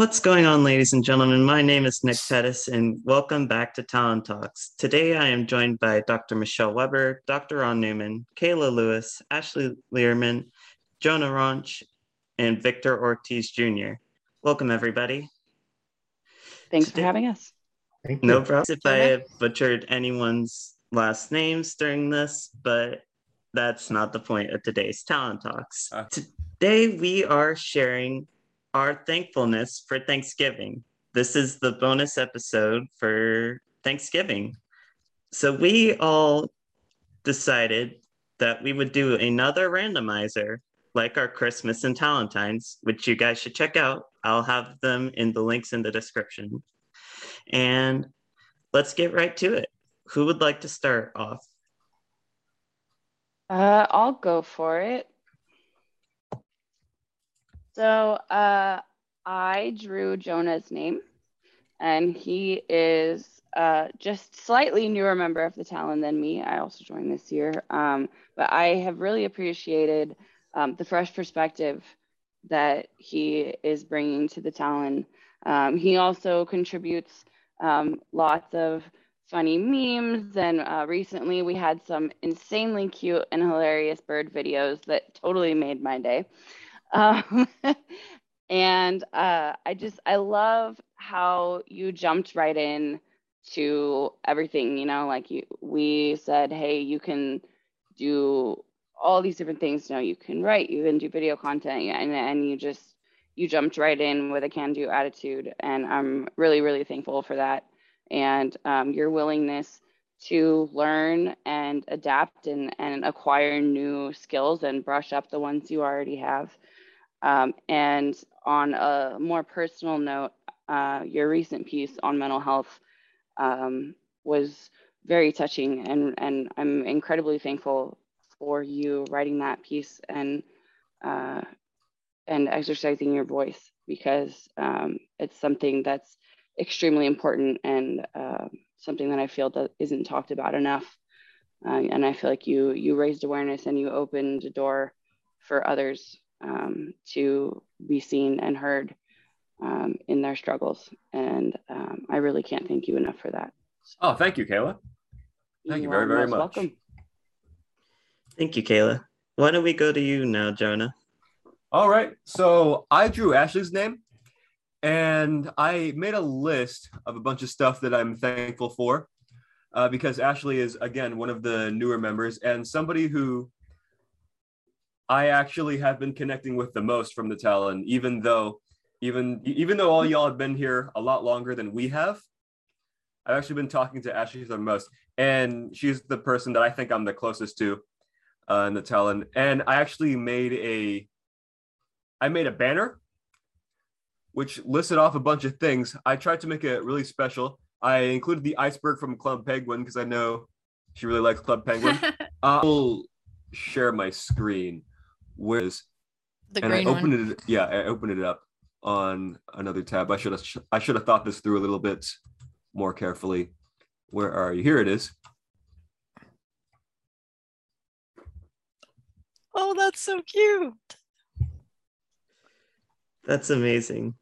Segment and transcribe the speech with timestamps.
[0.00, 1.44] What's going on, ladies and gentlemen?
[1.44, 4.72] My name is Nick Pettis, and welcome back to Talon Talks.
[4.78, 6.36] Today, I am joined by Dr.
[6.36, 7.58] Michelle Weber, Dr.
[7.58, 10.52] Ron Newman, Kayla Lewis, Ashley Learman,
[11.00, 11.82] Jonah Ronch,
[12.38, 13.96] and Victor Ortiz Jr.
[14.42, 15.28] Welcome, everybody.
[16.70, 17.52] Thanks Today, for having us.
[18.22, 18.64] No problem.
[18.70, 23.02] If I have butchered anyone's last names during this, but
[23.52, 25.90] that's not the point of today's Talon Talks.
[25.92, 26.04] Uh.
[26.10, 28.26] Today, we are sharing
[28.74, 30.84] our thankfulness for Thanksgiving.
[31.12, 34.54] This is the bonus episode for Thanksgiving.
[35.32, 36.50] So we all
[37.24, 37.94] decided
[38.38, 40.58] that we would do another randomizer
[40.94, 44.04] like our Christmas and Talentines, which you guys should check out.
[44.24, 46.62] I'll have them in the links in the description.
[47.52, 48.06] And
[48.72, 49.68] let's get right to it.
[50.10, 51.44] Who would like to start off?
[53.48, 55.06] Uh, I'll go for it.
[57.80, 58.82] So uh,
[59.24, 61.00] I drew Jonah's name,
[61.80, 66.42] and he is uh, just slightly newer member of the Talon than me.
[66.42, 70.14] I also joined this year, um, but I have really appreciated
[70.52, 71.82] um, the fresh perspective
[72.50, 75.06] that he is bringing to the Talon.
[75.46, 77.24] Um, he also contributes
[77.62, 78.84] um, lots of
[79.30, 85.14] funny memes, and uh, recently we had some insanely cute and hilarious bird videos that
[85.14, 86.26] totally made my day.
[86.92, 87.48] Um,
[88.50, 93.00] and uh, I just, I love how you jumped right in
[93.52, 97.40] to everything, you know, like you, we said, hey, you can
[97.96, 98.62] do
[99.00, 99.88] all these different things.
[99.88, 102.94] You know, you can write, you can do video content, and, and you just,
[103.36, 105.52] you jumped right in with a can do attitude.
[105.60, 107.64] And I'm really, really thankful for that.
[108.10, 109.80] And um, your willingness
[110.26, 115.82] to learn and adapt and, and acquire new skills and brush up the ones you
[115.82, 116.50] already have.
[117.22, 120.32] Um, and on a more personal note,
[120.68, 122.80] uh, your recent piece on mental health
[123.38, 123.94] um,
[124.24, 124.70] was
[125.06, 127.98] very touching, and, and I'm incredibly thankful
[128.38, 130.42] for you writing that piece and
[131.04, 131.42] uh,
[132.26, 136.16] and exercising your voice because um, it's something that's
[136.60, 138.48] extremely important and uh,
[138.78, 140.84] something that I feel that isn't talked about enough.
[141.66, 144.92] Uh, and I feel like you you raised awareness and you opened a door
[145.40, 148.94] for others um, to be seen and heard
[149.62, 150.88] um, in their struggles.
[151.12, 153.52] And um, I really can't thank you enough for that.
[154.00, 154.76] Oh, thank you, Kayla.
[155.68, 156.38] Thank you, you very, very much.
[156.38, 156.72] Welcome.
[158.38, 159.04] Thank you, Kayla.
[159.36, 160.94] Why don't we go to you now, Jonah?
[161.72, 162.12] All right.
[162.24, 164.00] So I drew Ashley's name
[164.82, 169.08] and I made a list of a bunch of stuff that I'm thankful for
[169.74, 173.50] uh, because Ashley is, again, one of the newer members and somebody who
[175.10, 178.60] I actually have been connecting with the most from the Talon, even though
[179.00, 182.20] even even though all y'all have been here a lot longer than we have.
[183.26, 184.88] I've actually been talking to Ashley the most,
[185.18, 187.80] and she's the person that I think I'm the closest to
[188.48, 189.24] uh, in the Talon.
[189.34, 191.08] And I actually made a
[192.20, 193.00] I made a banner
[194.30, 195.96] which listed off a bunch of things.
[196.06, 197.58] I tried to make it really special.
[197.82, 200.46] I included the iceberg from Club Penguin because I know
[200.94, 201.98] she really likes Club Penguin.
[202.44, 203.02] I'll
[203.52, 204.82] share my screen
[205.40, 205.84] where is
[206.52, 207.32] the and I opened one.
[207.32, 208.42] it yeah I opened it up
[208.82, 210.10] on another tab.
[210.10, 212.06] I should have I should have thought this through a little bit
[212.74, 213.52] more carefully.
[214.08, 214.62] Where are you?
[214.62, 215.12] Here it is.
[219.54, 220.74] Oh that's so cute.
[223.24, 224.14] That's amazing.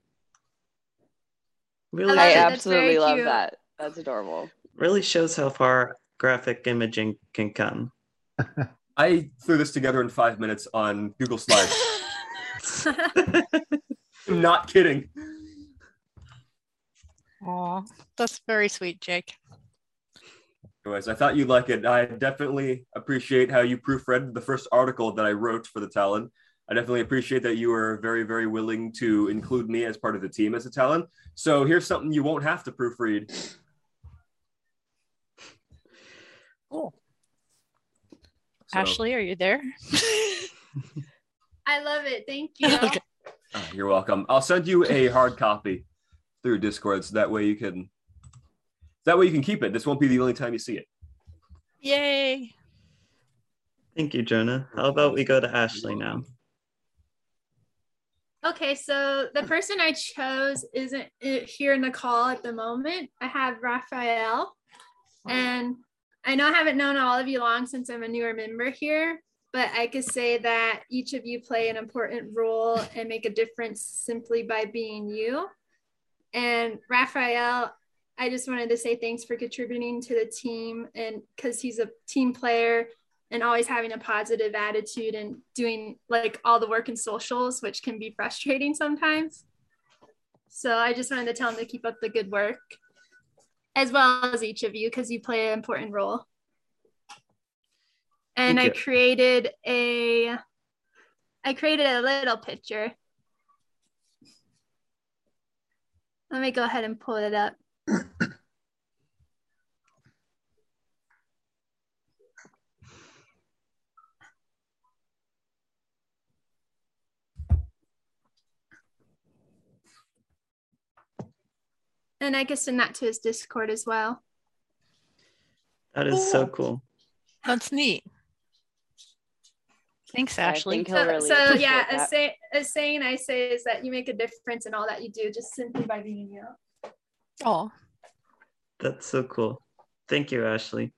[1.92, 3.56] Really I absolutely love that.
[3.78, 4.50] That's adorable.
[4.76, 7.92] Really shows how far graphic imaging can come
[8.98, 11.72] I threw this together in five minutes on Google Slides.
[14.28, 15.08] I'm not kidding.
[17.46, 17.82] Aw,
[18.16, 19.36] that's very sweet, Jake.
[20.84, 21.86] Anyways, I thought you'd like it.
[21.86, 26.32] I definitely appreciate how you proofread the first article that I wrote for the Talon.
[26.68, 30.22] I definitely appreciate that you were very, very willing to include me as part of
[30.22, 31.06] the team as a Talon.
[31.36, 33.54] So here's something you won't have to proofread.
[36.68, 36.92] Cool.
[38.68, 38.80] So.
[38.80, 39.62] Ashley, are you there?
[41.66, 42.24] I love it.
[42.26, 42.68] Thank you.
[42.68, 43.00] okay.
[43.54, 44.26] Oh, you're welcome.
[44.28, 45.86] I'll send you a hard copy
[46.42, 47.88] through Discord so that way you can
[49.06, 49.72] that way you can keep it.
[49.72, 50.86] This won't be the only time you see it.
[51.80, 52.52] Yay.
[53.96, 54.68] Thank you, Jonah.
[54.76, 56.22] How about we go to Ashley now?
[58.46, 63.10] Okay, so the person I chose isn't eh, here in the call at the moment.
[63.20, 64.54] I have Raphael,
[65.26, 65.76] and
[66.24, 69.22] I know I haven't known all of you long since I'm a newer member here,
[69.52, 73.30] but I could say that each of you play an important role and make a
[73.30, 75.46] difference simply by being you.
[76.34, 77.72] And Raphael,
[78.18, 81.88] I just wanted to say thanks for contributing to the team and because he's a
[82.06, 82.88] team player
[83.30, 87.82] and always having a positive attitude and doing like all the work in socials, which
[87.82, 89.44] can be frustrating sometimes.
[90.48, 92.58] So I just wanted to tell him to keep up the good work,
[93.78, 96.26] as well as each of you, because you play an important role.
[98.34, 100.36] And I created a,
[101.44, 102.92] I created a little picture.
[106.30, 107.54] Let me go ahead and pull it up.
[122.20, 124.22] And I can send that to his Discord as well.
[125.94, 126.82] That is so cool.
[127.44, 128.04] That's neat.
[130.14, 130.84] Thanks, Ashley.
[130.84, 134.12] So, really so yeah, a, say, a saying I say is that you make a
[134.14, 136.90] difference in all that you do just simply by being you.
[137.44, 137.70] Oh,
[138.80, 139.62] that's so cool.
[140.08, 140.92] Thank you, Ashley.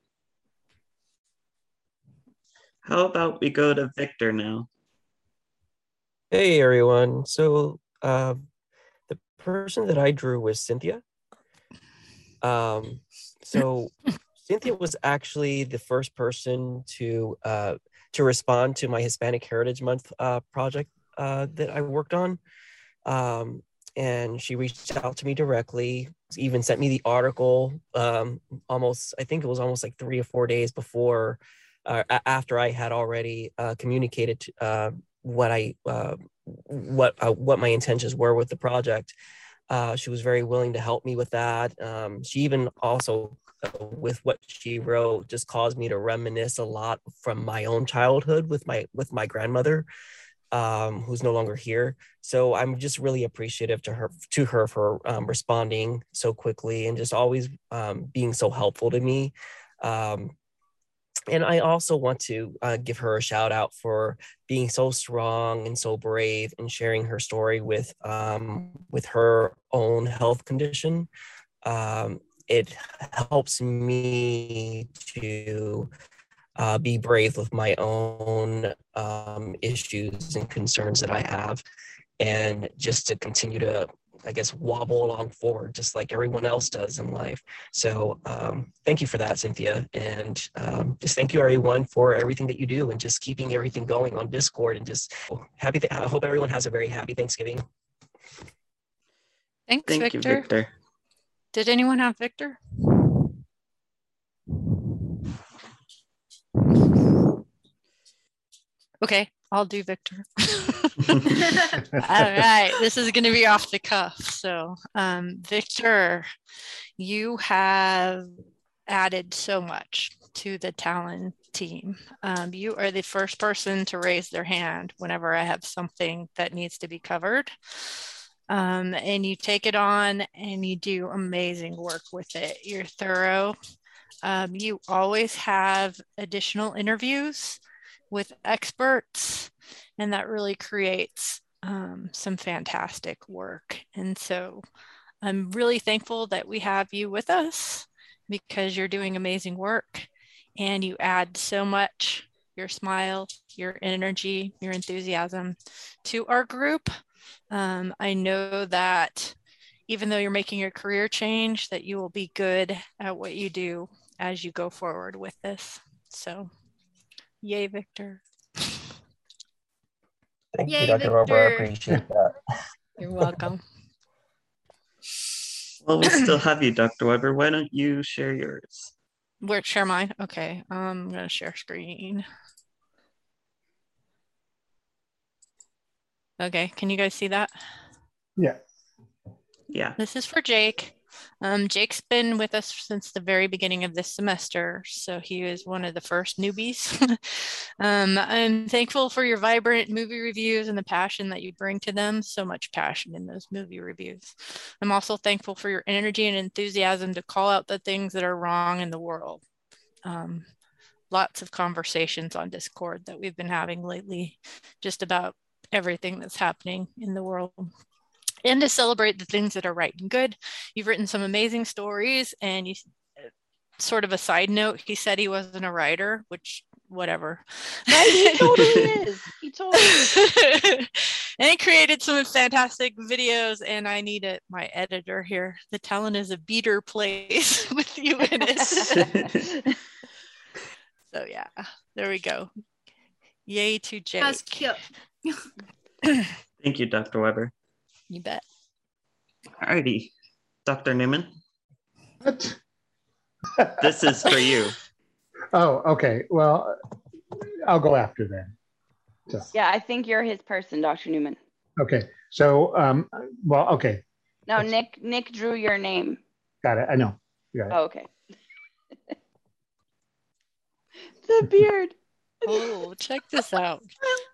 [2.83, 4.69] How about we go to Victor now?
[6.31, 7.27] Hey, everyone.
[7.27, 8.35] So, uh,
[9.09, 11.03] the person that I drew was Cynthia.
[12.43, 13.01] Um,
[13.43, 13.89] so
[14.35, 17.75] Cynthia was actually the first person to uh,
[18.13, 22.39] to respond to my Hispanic Heritage Month uh, project uh, that I worked on.
[23.07, 23.63] Um,
[23.97, 29.25] and she reached out to me directly, even sent me the article um, almost, I
[29.25, 31.39] think it was almost like three or four days before,
[31.87, 37.69] uh, after I had already uh, communicated uh, what I, uh, what, uh, what my
[37.69, 39.13] intentions were with the project.
[39.71, 41.81] Uh, she was very willing to help me with that.
[41.81, 46.65] Um, she even also, uh, with what she wrote, just caused me to reminisce a
[46.65, 49.87] lot from my own childhood with my with my grandmother,
[50.51, 51.95] um, who's no longer here.
[52.21, 56.97] So I'm just really appreciative to her to her for um, responding so quickly and
[56.99, 59.33] just always um, being so helpful to me.
[59.83, 60.31] Um,
[61.29, 64.17] and I also want to uh, give her a shout out for
[64.49, 70.07] being so strong and so brave and sharing her story with um, with her own
[70.07, 71.09] health condition.
[71.65, 72.75] Um, it
[73.13, 75.89] helps me to
[76.57, 81.63] uh, be brave with my own um, issues and concerns that I have,
[82.19, 83.87] and just to continue to
[84.25, 87.43] I guess, wobble along forward, just like everyone else does in life.
[87.73, 89.89] So um, thank you for that, Cynthia.
[89.95, 93.87] And um, just thank you, everyone, for everything that you do and just keeping everything
[93.87, 94.77] going on Discord.
[94.77, 95.15] And just
[95.57, 97.63] happy, th- I hope everyone has a very happy Thanksgiving.
[99.69, 100.19] Thanks, thank Victor.
[100.19, 100.69] You, Victor.
[101.53, 102.59] Did anyone have Victor?
[109.03, 110.25] Okay, I'll do Victor.
[111.09, 111.19] All
[111.93, 114.17] right, this is going to be off the cuff.
[114.17, 116.25] So, um, Victor,
[116.97, 118.27] you have
[118.89, 121.97] added so much to the Talon team.
[122.23, 126.55] Um, you are the first person to raise their hand whenever I have something that
[126.55, 127.51] needs to be covered.
[128.49, 132.59] Um, and you take it on and you do amazing work with it.
[132.65, 133.55] You're thorough.
[134.23, 137.61] Um, you always have additional interviews
[138.11, 139.51] with experts
[139.99, 143.81] and that really creates um, some fantastic work.
[143.95, 144.63] And so
[145.23, 147.87] I'm really thankful that we have you with us
[148.29, 150.09] because you're doing amazing work
[150.59, 152.27] and you add so much
[152.57, 153.27] your smile,
[153.57, 155.57] your energy, your enthusiasm
[156.05, 156.91] to our group.
[157.51, 159.35] Um, I know that
[159.89, 163.51] even though you're making your career change, that you will be good at what you
[163.51, 163.89] do
[164.19, 165.81] as you go forward with this.
[166.09, 166.49] So,
[167.43, 168.23] yay, Victor.
[170.57, 170.99] Thank Yay, you, Dr.
[170.99, 171.11] Victor.
[171.13, 171.37] Roper.
[171.37, 172.33] I appreciate that.
[172.99, 173.61] You're welcome.
[175.87, 177.07] Well, we still have you, Dr.
[177.07, 177.33] Weber.
[177.33, 178.93] Why don't you share yours?
[179.41, 180.13] Where share mine?
[180.21, 182.25] Okay, um, I'm gonna share screen.
[186.39, 187.51] Okay, can you guys see that?
[188.37, 188.57] Yeah.
[189.69, 189.95] Yeah.
[189.97, 190.95] This is for Jake.
[191.41, 195.65] Um, Jake's been with us since the very beginning of this semester, so he was
[195.65, 197.01] one of the first newbies.
[197.81, 201.93] um, I'm thankful for your vibrant movie reviews and the passion that you bring to
[201.93, 202.23] them.
[202.23, 204.35] So much passion in those movie reviews.
[204.83, 208.37] I'm also thankful for your energy and enthusiasm to call out the things that are
[208.37, 209.43] wrong in the world.
[210.05, 210.45] Um,
[211.11, 214.39] lots of conversations on Discord that we've been having lately,
[214.81, 215.35] just about
[215.73, 217.53] everything that's happening in the world
[218.45, 220.37] and to celebrate the things that are right and good.
[220.75, 222.75] You've written some amazing stories, and you
[223.83, 227.41] sort of a side note, he said he wasn't a writer, which whatever.
[227.89, 228.09] Right?
[228.33, 229.23] He totally is.
[229.41, 230.89] He totally is.
[231.39, 233.63] and he created some fantastic videos.
[233.67, 235.57] And I need it, my editor here.
[235.71, 239.77] The Talon is a beater place with you in it.
[241.15, 241.47] so yeah,
[241.97, 242.51] there we go.
[243.47, 244.23] Yay to Jake.
[244.23, 244.77] That's cute.
[246.05, 247.21] Thank you, Dr.
[247.21, 247.53] Weber.
[248.11, 248.43] You bet.
[249.63, 250.11] Alrighty,
[250.67, 250.93] Dr.
[250.95, 251.29] Newman,
[252.23, 252.59] What?
[253.83, 254.67] this is for you.
[255.53, 256.25] Oh, okay.
[256.29, 256.77] Well,
[257.67, 258.57] I'll go after then.
[259.29, 261.11] So, yeah, I think you're his person, Dr.
[261.11, 261.37] Newman.
[261.81, 262.09] okay.
[262.33, 263.09] So, um,
[263.47, 264.03] well, okay.
[264.47, 264.99] No, That's- Nick.
[265.03, 266.19] Nick drew your name.
[266.63, 266.89] Got it.
[266.91, 267.19] I know.
[267.57, 267.73] Got it.
[267.73, 268.07] Oh, okay.
[271.29, 271.95] the beard.
[272.47, 273.83] Oh, check this out.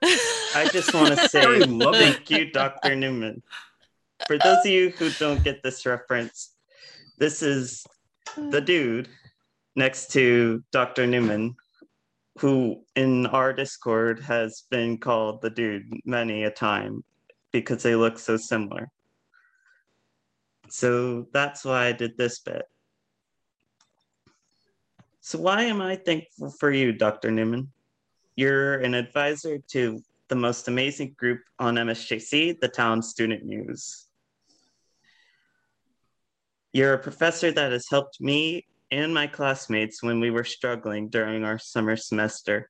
[0.02, 2.94] I just want to say Very thank you, Dr.
[2.96, 3.42] Newman.
[4.26, 6.54] For those of you who don't get this reference,
[7.18, 7.86] this is
[8.36, 9.08] the dude
[9.74, 11.06] next to Dr.
[11.06, 11.54] Newman,
[12.38, 17.04] who in our Discord has been called the dude many a time
[17.52, 18.90] because they look so similar.
[20.68, 22.64] So that's why I did this bit.
[25.20, 27.30] So, why am I thankful for you, Dr.
[27.30, 27.72] Newman?
[28.36, 34.05] You're an advisor to the most amazing group on MSJC, the Talon Student News.
[36.76, 41.42] You're a professor that has helped me and my classmates when we were struggling during
[41.42, 42.68] our summer semester,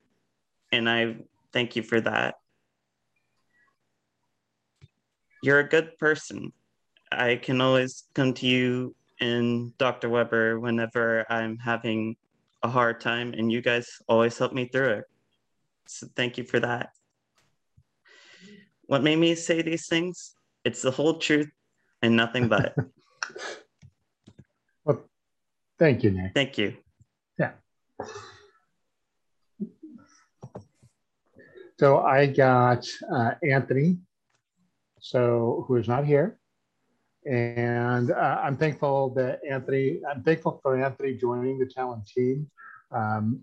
[0.71, 1.17] and I
[1.53, 2.37] thank you for that.
[5.43, 6.53] You're a good person.
[7.11, 10.09] I can always come to you and Dr.
[10.09, 12.15] Weber whenever I'm having
[12.63, 15.05] a hard time, and you guys always help me through it.
[15.89, 16.91] So thank you for that.
[18.83, 20.37] What made me say these things?
[20.65, 21.51] It's the whole truth
[22.03, 22.77] and nothing but.
[25.79, 26.33] Well, thank you, Nick.
[26.35, 26.75] thank you.
[27.39, 27.53] Yeah.
[31.79, 33.99] So I got uh, Anthony,
[35.01, 36.39] so who is not here,
[37.27, 40.01] and uh, I'm thankful that Anthony.
[40.11, 42.51] I'm thankful for Anthony joining the Talon team.
[42.91, 43.43] Um,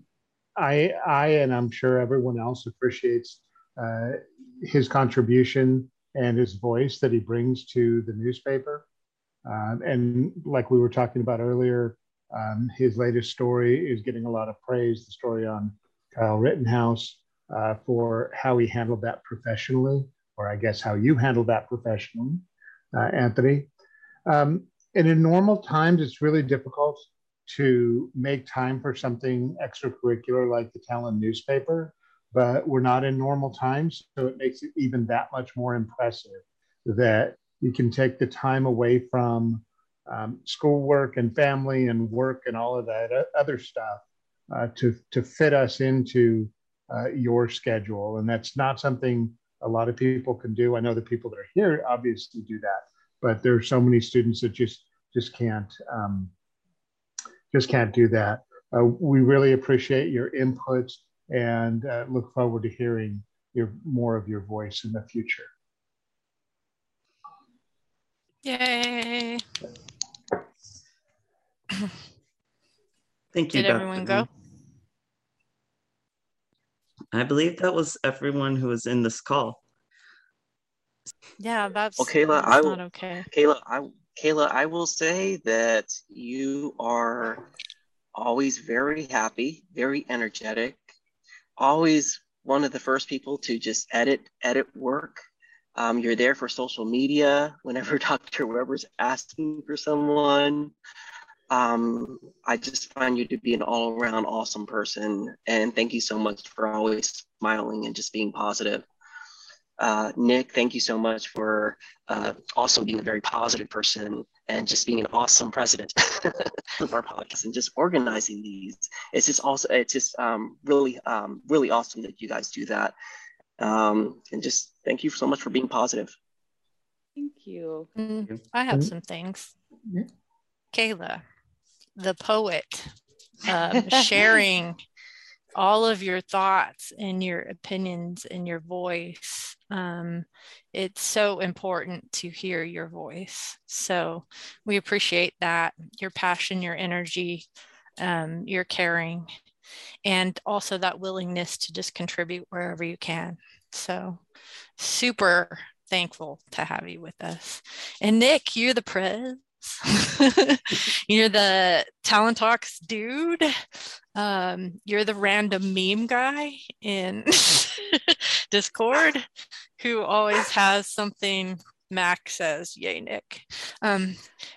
[0.56, 3.40] I, I, and I'm sure everyone else appreciates
[3.80, 4.12] uh,
[4.62, 8.86] his contribution and his voice that he brings to the newspaper.
[9.44, 11.96] Um, and like we were talking about earlier,
[12.36, 15.06] um, his latest story is getting a lot of praise.
[15.06, 15.72] The story on
[16.14, 17.18] Kyle Rittenhouse
[17.54, 20.04] uh, for how he handled that professionally,
[20.36, 22.38] or I guess how you handled that professionally,
[22.96, 23.66] uh, Anthony.
[24.26, 24.64] Um,
[24.94, 26.98] and in normal times, it's really difficult
[27.56, 31.94] to make time for something extracurricular like the Talon newspaper,
[32.32, 34.02] but we're not in normal times.
[34.16, 36.30] So it makes it even that much more impressive
[36.86, 39.62] that you can take the time away from
[40.10, 44.00] um, schoolwork and family and work and all of that other stuff
[44.54, 46.48] uh, to, to fit us into
[46.94, 48.18] uh, your schedule.
[48.18, 49.32] And that's not something
[49.62, 50.76] a lot of people can do.
[50.76, 52.84] I know the people that are here obviously do that,
[53.22, 54.84] but there are so many students that just
[55.14, 56.28] just can't um,
[57.54, 58.44] just can't do that.
[58.76, 60.90] Uh, we really appreciate your input
[61.30, 63.22] and uh, look forward to hearing
[63.54, 65.44] your more of your voice in the future.
[68.42, 69.38] Yay.
[73.34, 73.62] Thank you.
[73.62, 73.74] Did Dr.
[73.82, 74.28] everyone go?
[77.12, 79.62] I believe that was everyone who was in this call.
[81.38, 83.24] Yeah, that's, Well, Kayla, that's I not will- okay.
[83.36, 83.80] Kayla, I
[84.22, 87.50] Kayla, I will say that you are
[88.14, 90.76] always very happy, very energetic,
[91.58, 95.16] always one of the first people to just edit edit work.
[95.74, 98.46] Um, you're there for social media whenever Dr.
[98.46, 100.70] Weber's asking for someone.
[101.50, 105.34] Um, I just find you to be an all around awesome person.
[105.46, 108.84] And thank you so much for always smiling and just being positive.
[109.78, 111.76] Uh, Nick, thank you so much for
[112.08, 115.92] uh, also being a very positive person and just being an awesome president
[116.80, 118.78] of our podcast and just organizing these.
[119.12, 122.94] It's just also, it's just um, really, um, really awesome that you guys do that.
[123.58, 126.14] Um, and just thank you so much for being positive.
[127.16, 127.88] Thank you.
[127.98, 128.88] Mm, I have Mm.
[128.88, 129.54] some things.
[129.92, 130.04] Yeah.
[130.72, 131.22] Kayla,
[131.96, 132.84] the poet,
[133.48, 134.76] um, sharing
[135.54, 139.56] all of your thoughts and your opinions and your voice.
[139.70, 140.24] Um,
[140.72, 143.56] it's so important to hear your voice.
[143.66, 144.24] So
[144.64, 147.44] we appreciate that, your passion, your energy,
[148.00, 149.26] um, your caring,
[150.04, 153.38] and also that willingness to just contribute wherever you can.
[153.72, 154.18] So
[154.76, 155.58] super
[155.88, 157.62] thankful to have you with us.
[158.00, 159.36] And Nick, you're the prez.
[161.08, 163.42] you're the Talon Talks dude.
[164.14, 167.24] Um, you're the random meme guy in
[168.50, 169.24] Discord
[169.80, 171.58] who always has something
[171.90, 173.42] Mac says, Yay, Nick,
[173.82, 174.16] um,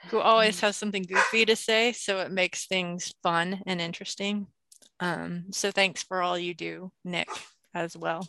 [0.09, 1.91] who always has something goofy to say.
[1.91, 4.47] So it makes things fun and interesting.
[4.99, 7.29] Um, so thanks for all you do, Nick,
[7.73, 8.27] as well.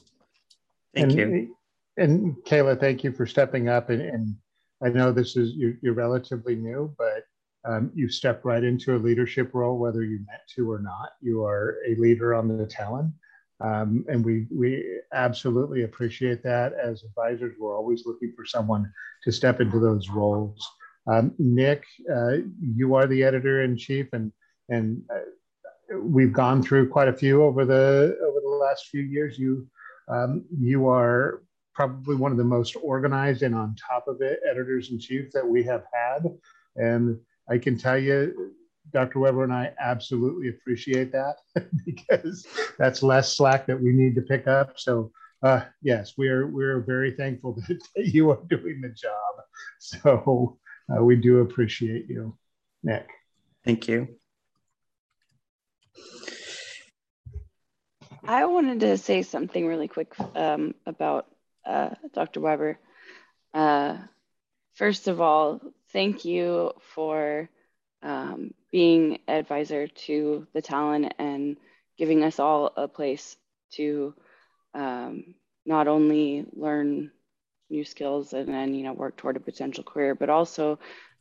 [0.95, 1.57] Thank and, you.
[1.97, 3.91] And Kayla, thank you for stepping up.
[3.91, 4.37] And, and
[4.85, 7.25] I know this is, you're, you're relatively new, but
[7.69, 11.11] um, you stepped right into a leadership role, whether you meant to or not.
[11.21, 13.13] You are a leader on the Talon.
[13.61, 16.75] Um, and we we absolutely appreciate that.
[16.75, 18.91] As advisors, we're always looking for someone
[19.25, 20.65] to step into those roles.
[21.11, 24.33] Um, Nick, uh, you are the editor in chief, and
[24.69, 29.39] and uh, we've gone through quite a few over the over the last few years.
[29.39, 29.67] You
[30.09, 31.43] um, you are
[31.79, 35.47] probably one of the most organized and on top of it editors in chief that
[35.47, 36.25] we have had,
[36.75, 37.17] and
[37.49, 38.51] I can tell you
[38.93, 39.21] Dr.
[39.21, 41.37] Weber and I absolutely appreciate that
[41.85, 42.45] because
[42.81, 44.73] that's less slack that we need to pick up.
[44.77, 45.13] So
[45.45, 49.35] uh, yes, we're we're very thankful that, you are doing the job.
[49.79, 50.59] So
[50.93, 52.37] uh, we do appreciate you,
[52.83, 53.07] Nick.
[53.65, 54.09] Thank you.
[58.25, 61.29] I wanted to say something really quick um, about
[61.69, 62.41] uh, Dr.
[62.41, 62.79] Weber.
[63.55, 63.99] Uh,
[64.75, 65.61] first of all,
[65.93, 67.49] thank you for
[68.03, 71.57] um, being advisor to the Talon and
[71.97, 73.37] giving us all a place
[73.73, 74.15] to
[74.75, 75.35] um,
[75.67, 77.11] not only learn
[77.71, 80.79] new skills and then you know work toward a potential career but also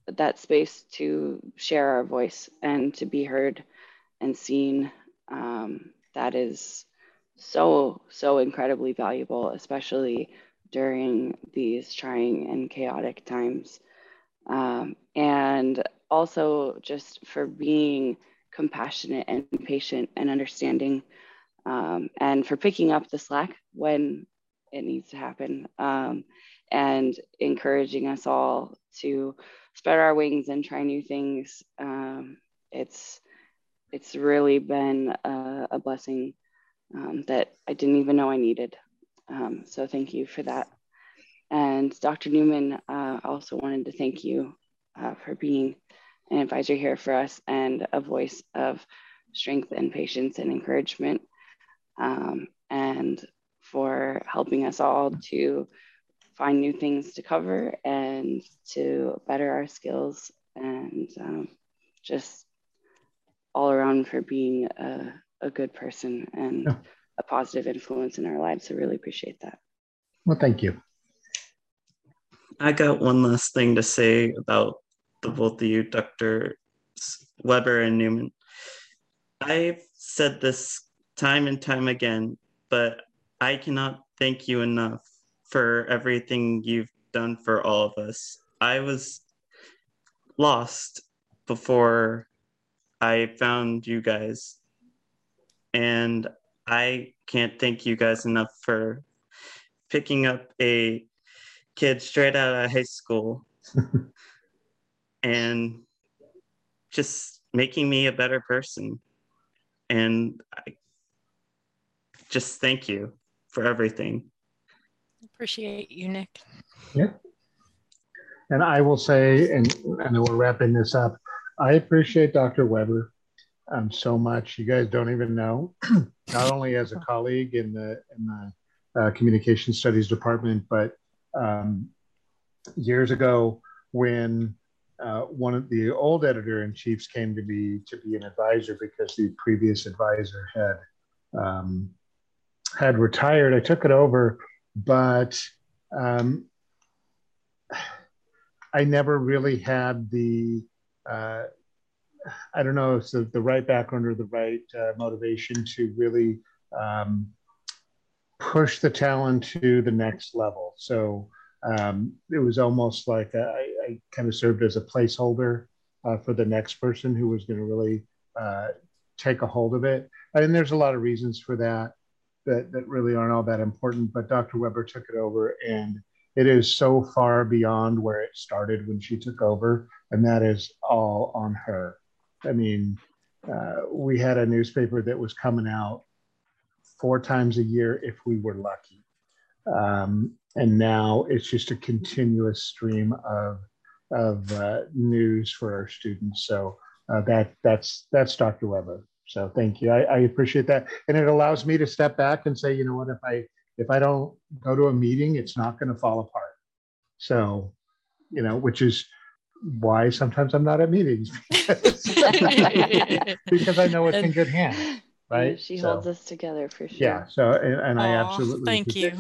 [0.08, 3.64] that space to share our voice and to be heard
[4.22, 4.90] and seen
[5.30, 6.86] um, that is
[7.38, 10.30] so so incredibly valuable especially
[10.72, 13.80] during these trying and chaotic times.
[14.48, 18.18] Um, and also just for being
[18.52, 21.04] compassionate and patient and understanding
[21.66, 24.26] um, and for picking up the slack when
[24.72, 26.24] it needs to happen um,
[26.72, 29.36] and encouraging us all to
[29.74, 31.64] spread our wings and try new things.
[31.78, 32.38] Um,
[32.72, 33.22] it's
[33.92, 36.34] it's really been a, a blessing
[36.96, 38.76] um, that i didn't even know i needed.
[39.30, 40.68] Um, so thank you for that.
[41.52, 44.56] And dr newman uh, also wanted to thank you
[45.00, 45.76] uh, for being
[46.32, 48.86] an advisor here for us and a voice of
[49.34, 51.22] strength and patience and encouragement,
[52.00, 53.24] um, and
[53.62, 55.68] for helping us all to
[56.38, 61.48] find new things to cover and to better our skills and um,
[62.04, 62.46] just
[63.54, 66.76] all around for being a, a good person and yeah.
[67.20, 68.72] a positive influence in our lives.
[68.72, 69.60] I really appreciate that.
[70.26, 70.82] Well, thank you.
[72.60, 74.76] I got one last thing to say about
[75.22, 76.58] the both of you, Dr.
[77.44, 78.32] Weber and Newman.
[79.42, 80.82] I've said this
[81.16, 82.38] time and time again,
[82.70, 83.02] but
[83.40, 85.08] I cannot thank you enough
[85.50, 88.38] for everything you've done for all of us.
[88.60, 89.22] I was
[90.38, 91.02] lost
[91.46, 92.28] before
[93.00, 94.58] I found you guys.
[95.78, 96.28] And
[96.66, 99.04] I can't thank you guys enough for
[99.92, 101.06] picking up a
[101.76, 103.46] kid straight out of high school
[105.24, 105.82] and
[106.90, 109.00] just making me a better person.
[109.88, 110.74] And I
[112.30, 113.14] just thank you
[113.50, 114.24] for everything.
[115.24, 116.40] Appreciate you, Nick.
[116.96, 117.12] Yeah.
[118.50, 119.72] And I will say, and
[120.04, 121.18] I know we're wrapping this up,
[121.60, 122.66] I appreciate Dr.
[122.66, 123.12] Weber
[123.72, 124.58] um, so much.
[124.58, 125.74] You guys don't even know,
[126.34, 130.94] not only as a colleague in the in the uh, communication studies department, but
[131.34, 131.90] um,
[132.76, 134.56] years ago when
[135.04, 138.78] uh, one of the old editor in chiefs came to be to be an advisor
[138.80, 140.80] because the previous advisor had
[141.40, 141.90] um,
[142.78, 143.54] had retired.
[143.54, 144.40] I took it over,
[144.76, 145.40] but
[145.96, 146.46] um,
[148.74, 150.64] I never really had the
[151.10, 151.44] uh,
[152.54, 156.40] I don't know if the, the right background or the right uh, motivation to really
[156.78, 157.28] um,
[158.40, 160.74] push the Talon to the next level.
[160.78, 161.30] So
[161.64, 165.66] um, it was almost like I, I, kind of served as a placeholder
[166.06, 168.04] uh, for the next person who was going to really
[168.40, 168.68] uh,
[169.18, 170.10] take a hold of it.
[170.34, 171.94] And there's a lot of reasons for that,
[172.46, 174.14] that that really aren't all that important.
[174.14, 174.60] But Dr.
[174.60, 176.00] Weber took it over, and
[176.36, 180.72] it is so far beyond where it started when she took over, and that is
[180.84, 181.98] all on her.
[182.46, 182.98] I mean,
[183.52, 186.04] uh, we had a newspaper that was coming out
[187.00, 189.04] four times a year if we were lucky.
[189.74, 193.60] Um, and now it's just a continuous stream of
[194.12, 196.46] of uh, news for our students.
[196.48, 196.78] So
[197.14, 198.68] uh, that that's that's Dr.
[198.68, 199.06] Weber.
[199.28, 199.92] So thank you.
[199.92, 200.88] I, I appreciate that.
[201.08, 203.44] And it allows me to step back and say, you know what, if I
[203.78, 206.44] if I don't go to a meeting, it's not going to fall apart.
[207.18, 207.74] So,
[208.32, 209.06] you know, which is
[209.80, 212.04] why sometimes I'm not at meetings because,
[213.50, 215.02] because I know it's in good hands.
[215.30, 215.60] Right.
[215.60, 216.98] She so, holds us together for sure.
[216.98, 217.26] Yeah.
[217.28, 219.12] So, and, and I absolutely thank you.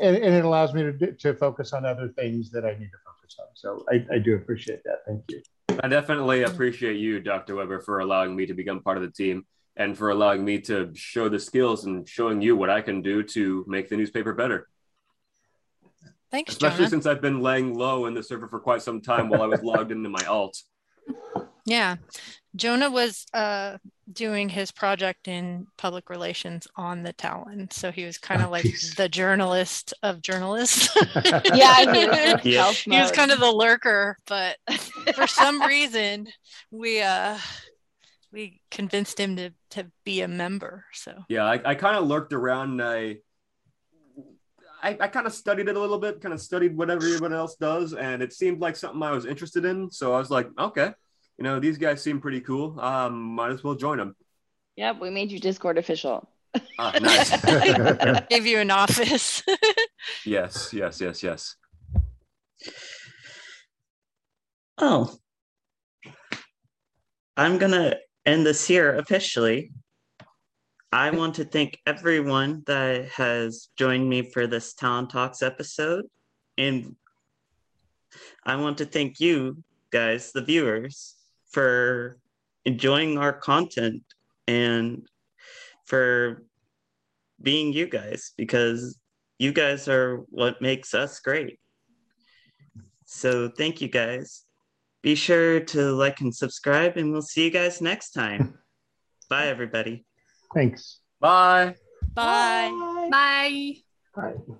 [0.00, 2.98] And, and it allows me to, to focus on other things that I need to
[3.04, 3.46] focus on.
[3.54, 4.98] So I, I do appreciate that.
[5.06, 5.42] Thank you.
[5.82, 6.48] I definitely mm.
[6.48, 7.56] appreciate you, Dr.
[7.56, 9.46] Weber, for allowing me to become part of the team
[9.76, 13.22] and for allowing me to show the skills and showing you what I can do
[13.22, 14.68] to make the newspaper better.
[16.30, 16.90] Thanks, especially Jonah.
[16.90, 19.62] since I've been laying low in the server for quite some time while I was
[19.62, 20.60] logged into my alt.
[21.64, 21.96] Yeah,
[22.56, 23.78] Jonah was uh,
[24.12, 28.52] doing his project in public relations on the Talon, so he was kind of oh,
[28.52, 28.94] like geez.
[28.94, 30.88] the journalist of journalists.
[31.54, 32.72] yeah, he was, yeah.
[32.72, 34.56] he was kind of the lurker, but
[35.14, 36.28] for some reason
[36.70, 37.38] we uh
[38.32, 40.84] we convinced him to to be a member.
[40.92, 43.16] So yeah, I, I kind of lurked around and I
[44.82, 47.56] I, I kind of studied it a little bit, kind of studied what everyone else
[47.56, 49.90] does, and it seemed like something I was interested in.
[49.90, 50.92] So I was like, okay,
[51.36, 52.78] you know, these guys seem pretty cool.
[52.80, 54.16] Um, might as well join them.
[54.76, 56.28] Yep, we made you Discord official.
[56.78, 58.24] Ah, nice.
[58.30, 59.42] Gave you an office.
[60.24, 61.56] yes, yes, yes, yes.
[64.78, 65.12] Oh,
[67.36, 69.72] I'm gonna end this here officially.
[70.92, 76.06] I want to thank everyone that has joined me for this Talon Talks episode.
[76.56, 76.96] And
[78.44, 81.16] I want to thank you guys, the viewers,
[81.50, 82.18] for
[82.64, 84.02] enjoying our content
[84.46, 85.06] and
[85.84, 86.42] for
[87.42, 88.98] being you guys because
[89.38, 91.60] you guys are what makes us great.
[93.04, 94.44] So thank you guys.
[95.02, 98.58] Be sure to like and subscribe, and we'll see you guys next time.
[99.30, 100.07] Bye, everybody.
[100.54, 101.00] Thanks.
[101.20, 101.74] Bye.
[102.14, 103.08] Bye.
[103.10, 103.74] Bye.
[104.14, 104.54] Bye.